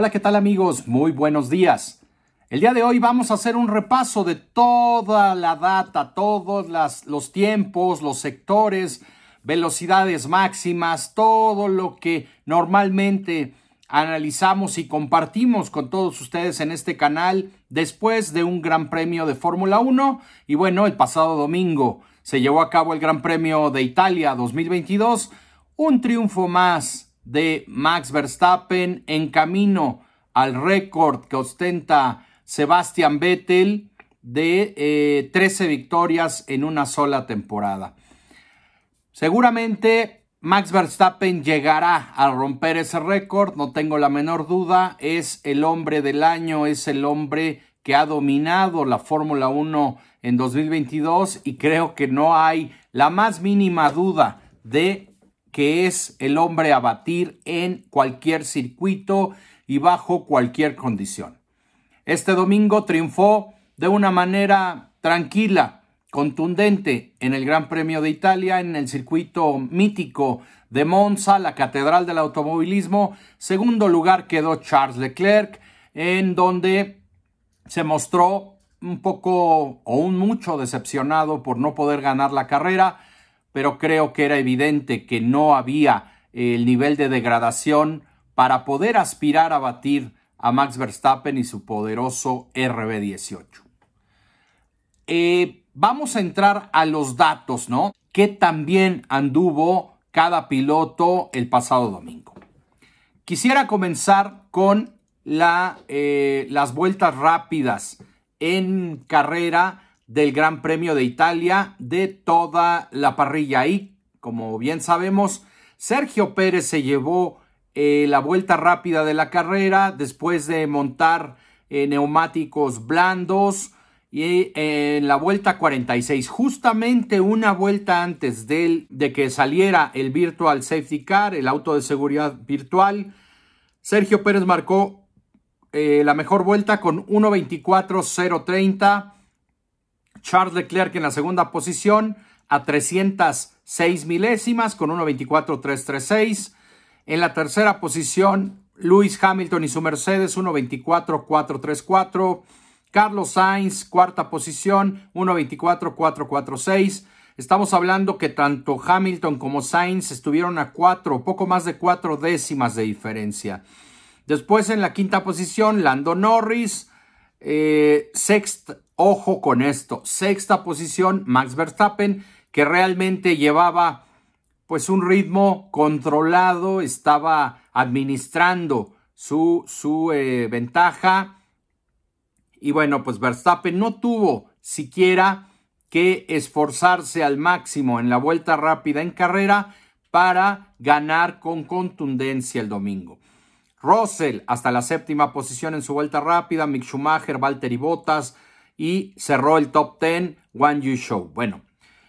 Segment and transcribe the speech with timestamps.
[0.00, 0.86] Hola, ¿qué tal amigos?
[0.86, 2.02] Muy buenos días.
[2.50, 6.68] El día de hoy vamos a hacer un repaso de toda la data, todos
[7.04, 9.04] los tiempos, los sectores,
[9.42, 13.54] velocidades máximas, todo lo que normalmente
[13.88, 19.34] analizamos y compartimos con todos ustedes en este canal después de un gran premio de
[19.34, 20.20] Fórmula 1.
[20.46, 25.32] Y bueno, el pasado domingo se llevó a cabo el Gran Premio de Italia 2022,
[25.74, 30.00] un triunfo más de Max Verstappen en camino
[30.32, 33.90] al récord que ostenta Sebastian Vettel
[34.22, 37.96] de 13 eh, victorias en una sola temporada.
[39.12, 45.64] Seguramente Max Verstappen llegará a romper ese récord, no tengo la menor duda, es el
[45.64, 51.56] hombre del año, es el hombre que ha dominado la Fórmula 1 en 2022 y
[51.58, 55.07] creo que no hay la más mínima duda de
[55.52, 59.32] que es el hombre a batir en cualquier circuito
[59.66, 61.38] y bajo cualquier condición.
[62.06, 68.76] Este domingo triunfó de una manera tranquila, contundente en el Gran Premio de Italia, en
[68.76, 73.16] el circuito mítico de Monza, la Catedral del Automovilismo.
[73.36, 75.60] Segundo lugar quedó Charles Leclerc,
[75.94, 77.02] en donde
[77.66, 83.00] se mostró un poco o un mucho decepcionado por no poder ganar la carrera
[83.52, 88.04] pero creo que era evidente que no había eh, el nivel de degradación
[88.34, 93.44] para poder aspirar a batir a Max Verstappen y su poderoso RB18.
[95.06, 97.92] Eh, vamos a entrar a los datos, ¿no?
[98.12, 102.34] Que también anduvo cada piloto el pasado domingo.
[103.24, 108.02] Quisiera comenzar con eh, las vueltas rápidas
[108.40, 113.68] en carrera del Gran Premio de Italia de toda la parrilla.
[113.68, 115.44] Y, como bien sabemos,
[115.76, 117.38] Sergio Pérez se llevó
[117.74, 121.36] eh, la vuelta rápida de la carrera después de montar
[121.70, 123.72] eh, neumáticos blandos
[124.10, 130.10] y eh, en la vuelta 46, justamente una vuelta antes de, de que saliera el
[130.10, 133.12] Virtual Safety Car, el auto de seguridad virtual,
[133.82, 135.04] Sergio Pérez marcó
[135.70, 139.17] la mejor vuelta con 1.24.030
[140.22, 142.16] Charles Leclerc en la segunda posición
[142.48, 146.54] a 306 milésimas con 1.24.336.
[147.06, 152.42] En la tercera posición, Lewis Hamilton y su Mercedes 1.24.434.
[152.90, 157.04] Carlos Sainz, cuarta posición, 1.24.446.
[157.36, 162.74] Estamos hablando que tanto Hamilton como Sainz estuvieron a cuatro, poco más de cuatro décimas
[162.74, 163.62] de diferencia.
[164.26, 166.90] Después en la quinta posición, Lando Norris,
[167.40, 168.10] eh,
[169.00, 170.02] Ojo con esto.
[170.04, 174.06] Sexta posición, Max Verstappen, que realmente llevaba
[174.66, 181.44] pues un ritmo controlado, estaba administrando su, su eh, ventaja.
[182.60, 185.46] Y bueno, pues Verstappen no tuvo siquiera
[185.90, 189.76] que esforzarse al máximo en la vuelta rápida en carrera
[190.10, 193.20] para ganar con contundencia el domingo.
[193.80, 198.36] Russell hasta la séptima posición en su vuelta rápida, Mick Schumacher, Valtteri Bottas,
[198.78, 201.30] y cerró el top 10 One You Show.
[201.34, 201.60] Bueno,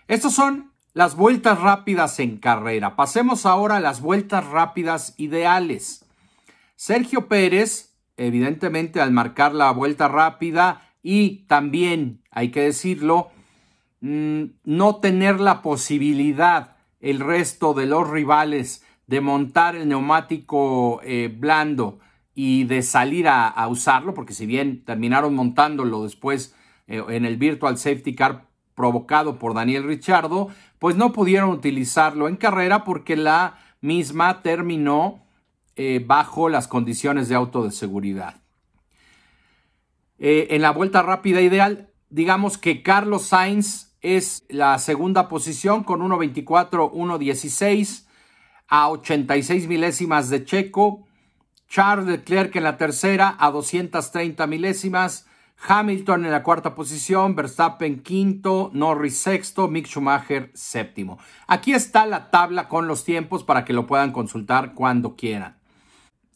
[0.08, 2.96] estas son las vueltas rápidas en carrera.
[2.96, 6.06] Pasemos ahora a las vueltas rápidas ideales.
[6.76, 13.30] Sergio Pérez, evidentemente al marcar la vuelta rápida y también, hay que decirlo,
[14.02, 21.34] mm, no tener la posibilidad el resto de los rivales de montar el neumático eh,
[21.36, 22.00] blando
[22.36, 26.56] y de salir a, usarlo, porque si bien terminaron montándolo después
[26.90, 32.84] en el Virtual Safety Car provocado por Daniel Richardo, pues no pudieron utilizarlo en carrera
[32.84, 35.24] porque la misma terminó
[35.76, 38.36] eh, bajo las condiciones de auto de seguridad.
[40.18, 46.02] Eh, en la vuelta rápida ideal, digamos que Carlos Sainz es la segunda posición con
[46.02, 48.06] 1.24, 1.16
[48.68, 51.06] a 86 milésimas de Checo.
[51.70, 55.29] Charles Leclerc en la tercera a 230 milésimas.
[55.68, 61.20] Hamilton en la cuarta posición, Verstappen quinto, Norris sexto, Mick Schumacher séptimo.
[61.48, 65.58] Aquí está la tabla con los tiempos para que lo puedan consultar cuando quieran.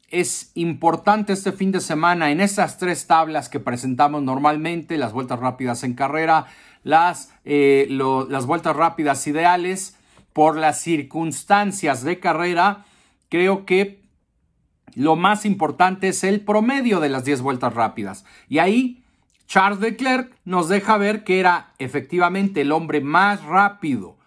[0.09, 5.39] Es importante este fin de semana en estas tres tablas que presentamos normalmente, las vueltas
[5.39, 6.45] rápidas en carrera,
[6.83, 9.97] las, eh, las vueltas rápidas ideales,
[10.33, 12.85] por las circunstancias de carrera,
[13.29, 14.03] creo que
[14.95, 18.25] lo más importante es el promedio de las 10 vueltas rápidas.
[18.49, 19.02] Y ahí
[19.47, 24.17] Charles Leclerc nos deja ver que era efectivamente el hombre más rápido.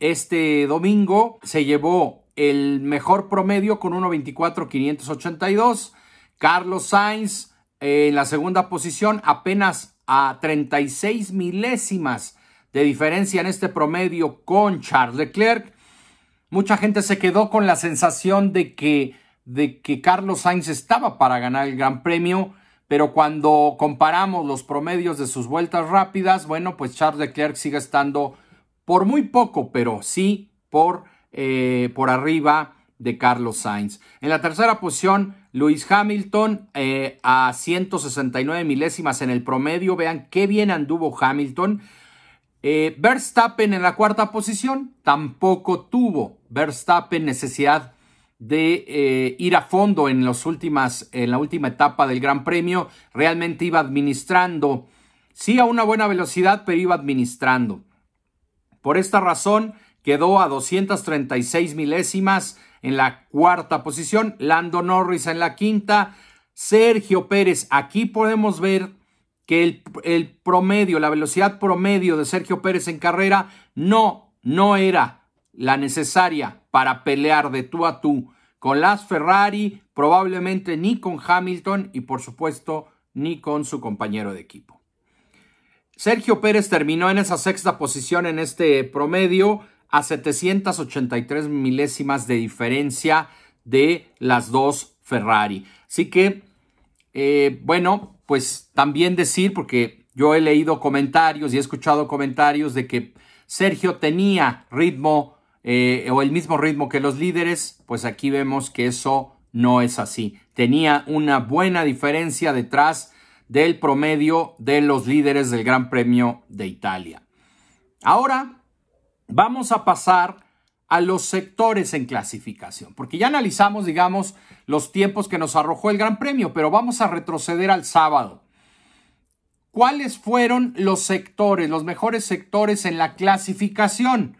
[0.00, 5.92] Este domingo se llevó el mejor promedio con 1.24.582.
[6.38, 12.36] Carlos Sainz eh, en la segunda posición, apenas a 36 milésimas
[12.72, 15.74] de diferencia en este promedio con Charles Leclerc.
[16.48, 21.38] Mucha gente se quedó con la sensación de que, de que Carlos Sainz estaba para
[21.38, 22.54] ganar el Gran Premio,
[22.88, 28.34] pero cuando comparamos los promedios de sus vueltas rápidas, bueno, pues Charles Leclerc sigue estando
[28.84, 34.00] por muy poco, pero sí por, eh, por arriba de Carlos Sainz.
[34.20, 39.96] En la tercera posición, Luis Hamilton eh, a 169 milésimas en el promedio.
[39.96, 41.82] Vean qué bien anduvo Hamilton.
[42.62, 47.92] Eh, Verstappen en la cuarta posición tampoco tuvo Verstappen necesidad
[48.38, 52.88] de eh, ir a fondo en, los últimas, en la última etapa del Gran Premio.
[53.14, 54.86] Realmente iba administrando,
[55.32, 57.84] sí a una buena velocidad, pero iba administrando.
[58.82, 65.56] Por esta razón quedó a 236 milésimas en la cuarta posición, Lando Norris en la
[65.56, 66.14] quinta,
[66.52, 67.66] Sergio Pérez.
[67.70, 68.92] Aquí podemos ver
[69.46, 75.28] que el, el, promedio, la velocidad promedio de Sergio Pérez en carrera no, no era
[75.52, 81.88] la necesaria para pelear de tú a tú con las Ferrari, probablemente ni con Hamilton
[81.94, 84.82] y por supuesto ni con su compañero de equipo.
[85.96, 93.30] Sergio Pérez terminó en esa sexta posición en este promedio a 783 milésimas de diferencia
[93.64, 95.64] de las dos Ferrari.
[95.88, 96.42] Así que,
[97.14, 102.86] eh, bueno, pues también decir, porque yo he leído comentarios y he escuchado comentarios de
[102.86, 103.14] que
[103.46, 105.35] Sergio tenía ritmo
[105.66, 109.98] eh, o el mismo ritmo que los líderes, pues aquí vemos que eso no es
[109.98, 110.38] así.
[110.54, 113.12] Tenía una buena diferencia detrás
[113.48, 117.22] del promedio de los líderes del Gran Premio de Italia.
[118.02, 118.62] Ahora
[119.28, 120.44] Vamos a pasar
[120.88, 124.36] a los sectores en clasificación, porque ya analizamos, digamos,
[124.66, 128.44] los tiempos que nos arrojó el Gran Premio, pero vamos a retroceder al sábado.
[129.72, 134.38] ¿Cuáles fueron los sectores, los mejores sectores en la clasificación?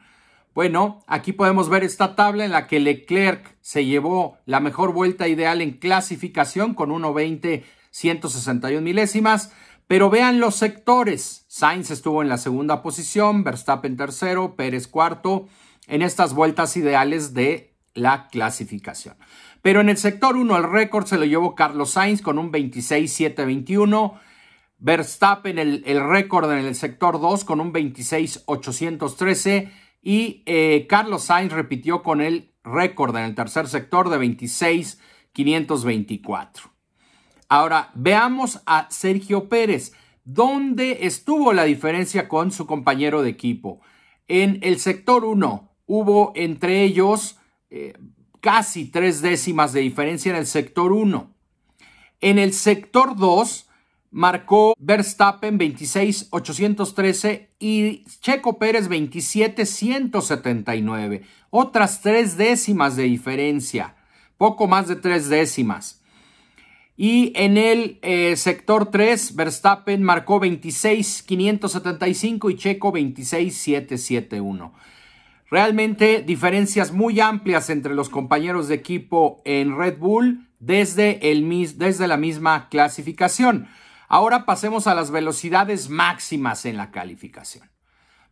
[0.56, 5.28] Bueno, aquí podemos ver esta tabla en la que Leclerc se llevó la mejor vuelta
[5.28, 9.52] ideal en clasificación con 1.20 161 milésimas.
[9.86, 11.44] Pero vean los sectores.
[11.48, 15.46] Sainz estuvo en la segunda posición, Verstappen tercero, Pérez cuarto,
[15.88, 19.16] en estas vueltas ideales de la clasificación.
[19.60, 24.18] Pero en el sector 1 el récord se lo llevó Carlos Sainz con un 26-7-21.
[24.78, 29.70] Verstappen el, el récord en el sector 2 con un 26-813.
[30.08, 34.18] Y eh, Carlos Sainz repitió con el récord en el tercer sector de
[35.34, 36.70] 26-524.
[37.48, 39.94] Ahora, veamos a Sergio Pérez.
[40.22, 43.80] ¿Dónde estuvo la diferencia con su compañero de equipo?
[44.28, 47.94] En el sector 1 hubo entre ellos eh,
[48.40, 51.34] casi tres décimas de diferencia en el sector 1.
[52.20, 53.68] En el sector 2
[54.10, 61.22] marcó Verstappen 26.813 y Checo Pérez 27.179.
[61.50, 63.94] Otras tres décimas de diferencia,
[64.38, 66.02] poco más de tres décimas.
[66.96, 74.72] Y en el eh, sector 3, Verstappen marcó 26.575 y Checo 26.771.
[75.50, 82.08] Realmente diferencias muy amplias entre los compañeros de equipo en Red Bull desde, el, desde
[82.08, 83.68] la misma clasificación.
[84.08, 87.68] Ahora pasemos a las velocidades máximas en la calificación.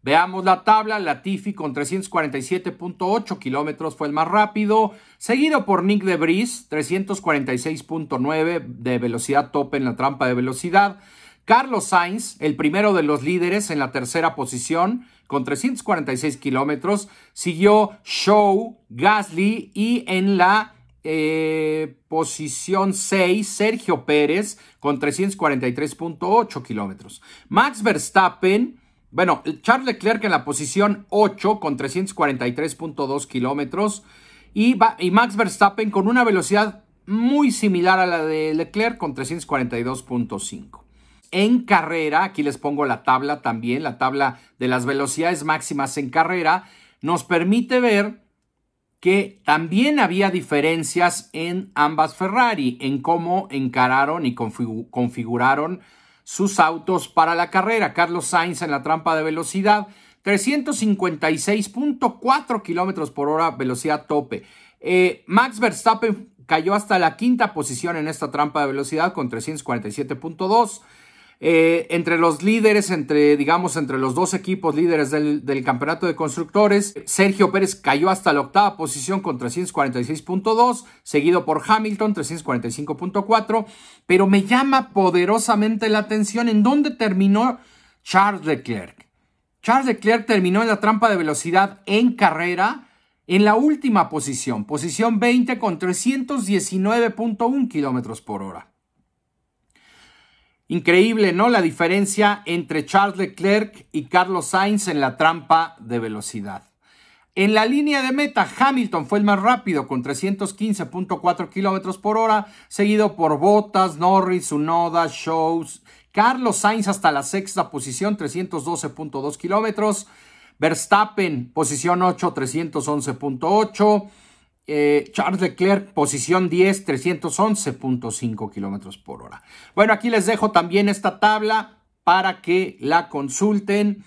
[0.04, 6.18] Veamos la tabla, Latifi con 347.8 kilómetros fue el más rápido, seguido por Nick de
[6.18, 11.00] Vries, 346.9 de velocidad tope en la trampa de velocidad.
[11.46, 17.08] Carlos Sainz, el primero de los líderes en la tercera posición, con 346 kilómetros.
[17.32, 20.73] Siguió Show, Gasly y en la
[21.04, 27.22] eh, posición 6, Sergio Pérez, con 343.8 kilómetros.
[27.48, 28.80] Max Verstappen
[29.14, 34.02] bueno, Charles Leclerc en la posición 8 con 343.2 kilómetros
[34.52, 40.80] y, y Max Verstappen con una velocidad muy similar a la de Leclerc con 342.5.
[41.30, 46.10] En carrera, aquí les pongo la tabla también, la tabla de las velocidades máximas en
[46.10, 46.64] carrera,
[47.00, 48.23] nos permite ver
[49.04, 55.82] que también había diferencias en ambas Ferrari, en cómo encararon y configuraron
[56.22, 57.92] sus autos para la carrera.
[57.92, 59.88] Carlos Sainz en la trampa de velocidad,
[60.24, 64.44] 356.4 kilómetros por hora, velocidad tope.
[64.80, 70.80] Eh, Max Verstappen cayó hasta la quinta posición en esta trampa de velocidad con 347.2.
[71.40, 76.14] Eh, entre los líderes, entre, digamos, entre los dos equipos líderes del, del, campeonato de
[76.14, 83.66] constructores, Sergio Pérez cayó hasta la octava posición con 346.2, seguido por Hamilton, 345.4,
[84.06, 87.58] pero me llama poderosamente la atención en dónde terminó
[88.02, 89.06] Charles Leclerc.
[89.62, 92.88] Charles Leclerc terminó en la trampa de velocidad en carrera
[93.26, 98.73] en la última posición, posición 20 con 319.1 kilómetros por hora.
[100.74, 101.50] Increíble, ¿no?
[101.50, 106.64] La diferencia entre Charles Leclerc y Carlos Sainz en la trampa de velocidad.
[107.36, 112.48] En la línea de meta, Hamilton fue el más rápido con 315.4 kilómetros por hora,
[112.66, 120.08] seguido por Bottas, Norris, Unoda, Shows, Carlos Sainz hasta la sexta posición, 312.2 kilómetros.
[120.58, 124.10] Verstappen, posición 8, 311.8.
[124.66, 129.42] Eh, Charles Leclerc, posición 10, 311.5 kilómetros por hora.
[129.74, 134.04] Bueno, aquí les dejo también esta tabla para que la consulten.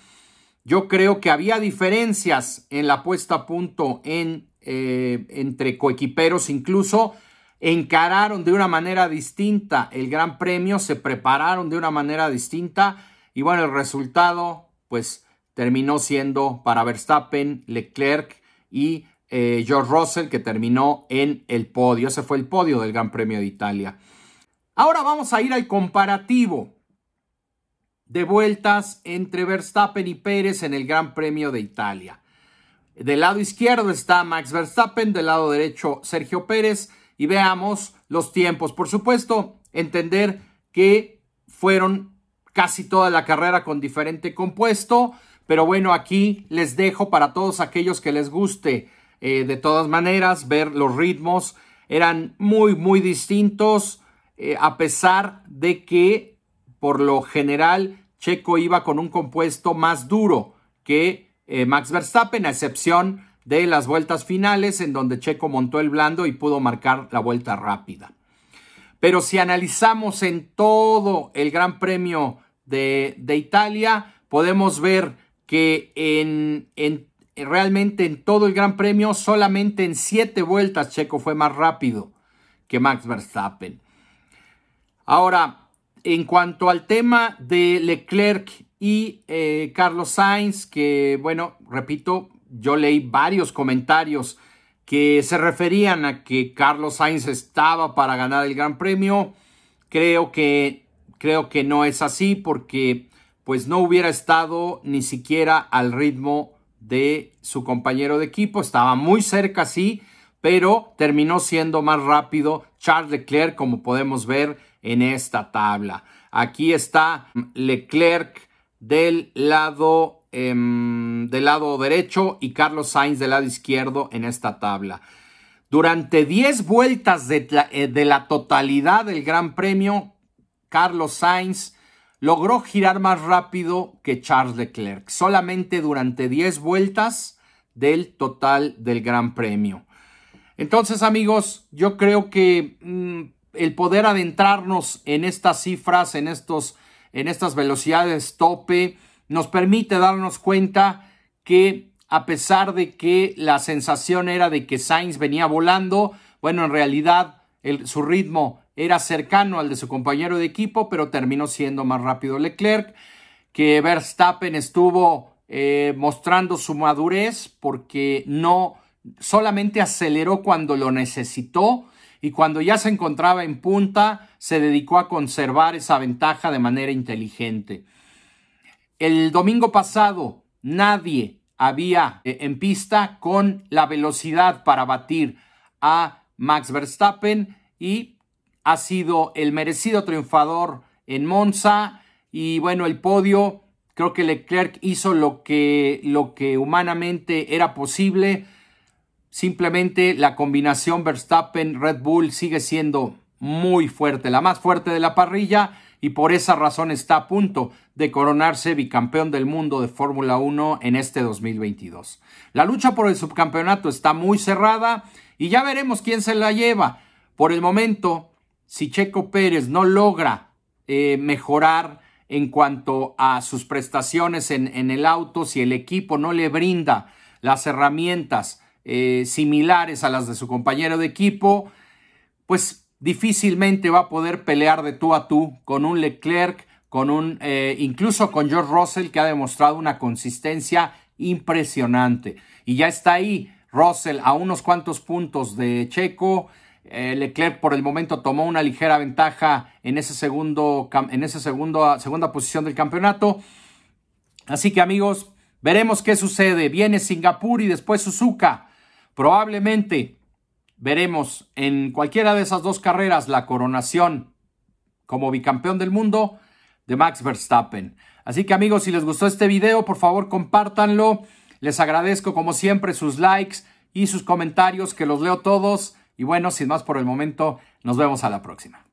[0.64, 7.14] Yo creo que había diferencias en la puesta a punto en, eh, entre coequiperos, incluso
[7.60, 12.98] encararon de una manera distinta el Gran Premio, se prepararon de una manera distinta
[13.34, 20.39] y bueno, el resultado pues terminó siendo para Verstappen, Leclerc y eh, George Russell, que
[20.39, 22.07] terminó en el podio.
[22.07, 23.98] Ese fue el podio del Gran Premio de Italia.
[24.75, 26.75] Ahora vamos a ir al comparativo
[28.05, 32.22] de vueltas entre Verstappen y Pérez en el Gran Premio de Italia.
[32.96, 38.74] Del lado izquierdo está Max Verstappen, del lado derecho Sergio Pérez y veamos los tiempos.
[38.74, 40.41] Por supuesto, entender
[40.72, 42.15] que fueron
[42.53, 45.13] casi toda la carrera con diferente compuesto,
[45.46, 48.89] pero bueno, aquí les dejo para todos aquellos que les guste
[49.22, 51.56] eh, de todas maneras, ver los ritmos
[51.90, 54.02] eran muy, muy distintos,
[54.38, 56.38] eh, a pesar de que
[56.80, 62.50] por lo general Checo iba con un compuesto más duro que eh, Max Verstappen, a
[62.50, 67.20] excepción de las vueltas finales en donde Checo montó el blando y pudo marcar la
[67.20, 68.14] vuelta rápida.
[69.00, 76.70] Pero si analizamos en todo el Gran Premio de, de Italia, podemos ver que en,
[76.76, 77.07] en
[77.46, 82.12] realmente en todo el Gran Premio, solamente en siete vueltas Checo fue más rápido
[82.67, 83.79] que Max Verstappen.
[85.06, 85.67] Ahora,
[86.03, 93.00] en cuanto al tema de Leclerc y eh, Carlos Sainz, que bueno, repito, yo leí
[93.00, 94.38] varios comentarios
[94.86, 99.34] que se referían a que Carlos Sainz estaba para ganar el Gran Premio.
[99.89, 100.86] Creo que,
[101.17, 103.10] creo que no es así porque
[103.44, 108.62] pues no hubiera estado ni siquiera al ritmo de su compañero de equipo.
[108.62, 110.01] Estaba muy cerca, sí,
[110.41, 116.03] pero terminó siendo más rápido Charles Leclerc, como podemos ver en esta tabla.
[116.31, 118.48] Aquí está Leclerc
[118.79, 125.01] del lado, em, del lado derecho y Carlos Sainz del lado izquierdo en esta tabla.
[125.69, 130.13] Durante 10 vueltas de eh, de la totalidad del Gran Premio,
[130.69, 131.76] Carlos Sainz
[132.20, 137.40] logró girar más rápido que Charles Leclerc, solamente durante 10 vueltas
[137.76, 139.86] del total del Gran Premio.
[140.58, 143.22] Entonces, amigos, yo creo que mm,
[143.54, 146.76] el poder adentrarnos en estas cifras, en, estos,
[147.14, 148.98] en estas velocidades tope,
[149.28, 151.12] nos permite darnos cuenta
[151.44, 156.72] que a pesar de que la sensación era de que Sainz venía volando, bueno, en
[156.72, 157.44] realidad
[157.84, 162.39] su ritmo era cercano al de su compañero de equipo, pero terminó siendo más rápido
[162.39, 162.96] Leclerc,
[163.51, 168.75] que Verstappen estuvo eh, mostrando su madurez porque no
[169.19, 171.86] solamente aceleró cuando lo necesitó
[172.22, 176.91] y cuando ya se encontraba en punta se dedicó a conservar esa ventaja de manera
[176.91, 177.84] inteligente.
[179.00, 185.38] El domingo pasado nadie había eh, en pista con la velocidad para batir
[185.81, 188.17] a Max Verstappen y
[188.68, 192.02] ha sido el merecido triunfador en Monza
[192.34, 193.62] y bueno, el podio,
[193.94, 198.46] creo que Leclerc hizo lo que, lo que humanamente era posible.
[199.30, 205.80] Simplemente la combinación Verstappen-Red Bull sigue siendo muy fuerte, la más fuerte de la parrilla
[206.02, 210.80] y por esa razón está a punto de coronarse bicampeón del mundo de Fórmula 1
[210.82, 212.20] en este 2022.
[212.52, 215.06] La lucha por el subcampeonato está muy cerrada
[215.38, 217.00] y ya veremos quién se la lleva.
[217.38, 218.32] Por el momento,
[218.68, 220.52] si Checo Pérez no logra
[220.86, 226.50] eh, mejorar en cuanto a sus prestaciones en, el auto, si el equipo no le
[226.50, 231.72] brinda las herramientas eh, similares a las de su compañero de equipo,
[232.46, 237.38] pues difícilmente va a poder pelear de tú a tú con un Leclerc con un,
[237.42, 242.38] eh, incluso con George Russell, que ha demostrado una consistencia impresionante.
[242.66, 246.48] Y ya está ahí Russell a unos cuantos puntos de Checo.
[246.91, 252.00] Eh, Leclerc por el momento tomó una ligera ventaja en ese segundo, en ese segundo,
[252.00, 253.41] segunda posición del campeonato.
[254.46, 256.70] Así que amigos, veremos qué sucede.
[256.70, 258.67] Viene Singapur y después Suzuka.
[259.13, 260.20] Probablemente
[260.77, 264.34] veremos en cualquiera de esas dos carreras la coronación
[265.06, 266.39] como bicampeón del mundo
[266.86, 267.98] de Max Verstappen.
[268.24, 271.24] Así que amigos, si les gustó este video, por favor compártanlo.
[271.60, 273.58] Les agradezco como siempre sus likes
[273.94, 275.96] y sus comentarios, que los leo todos.
[276.18, 278.87] Y bueno, sin más por el momento, nos vemos a la próxima.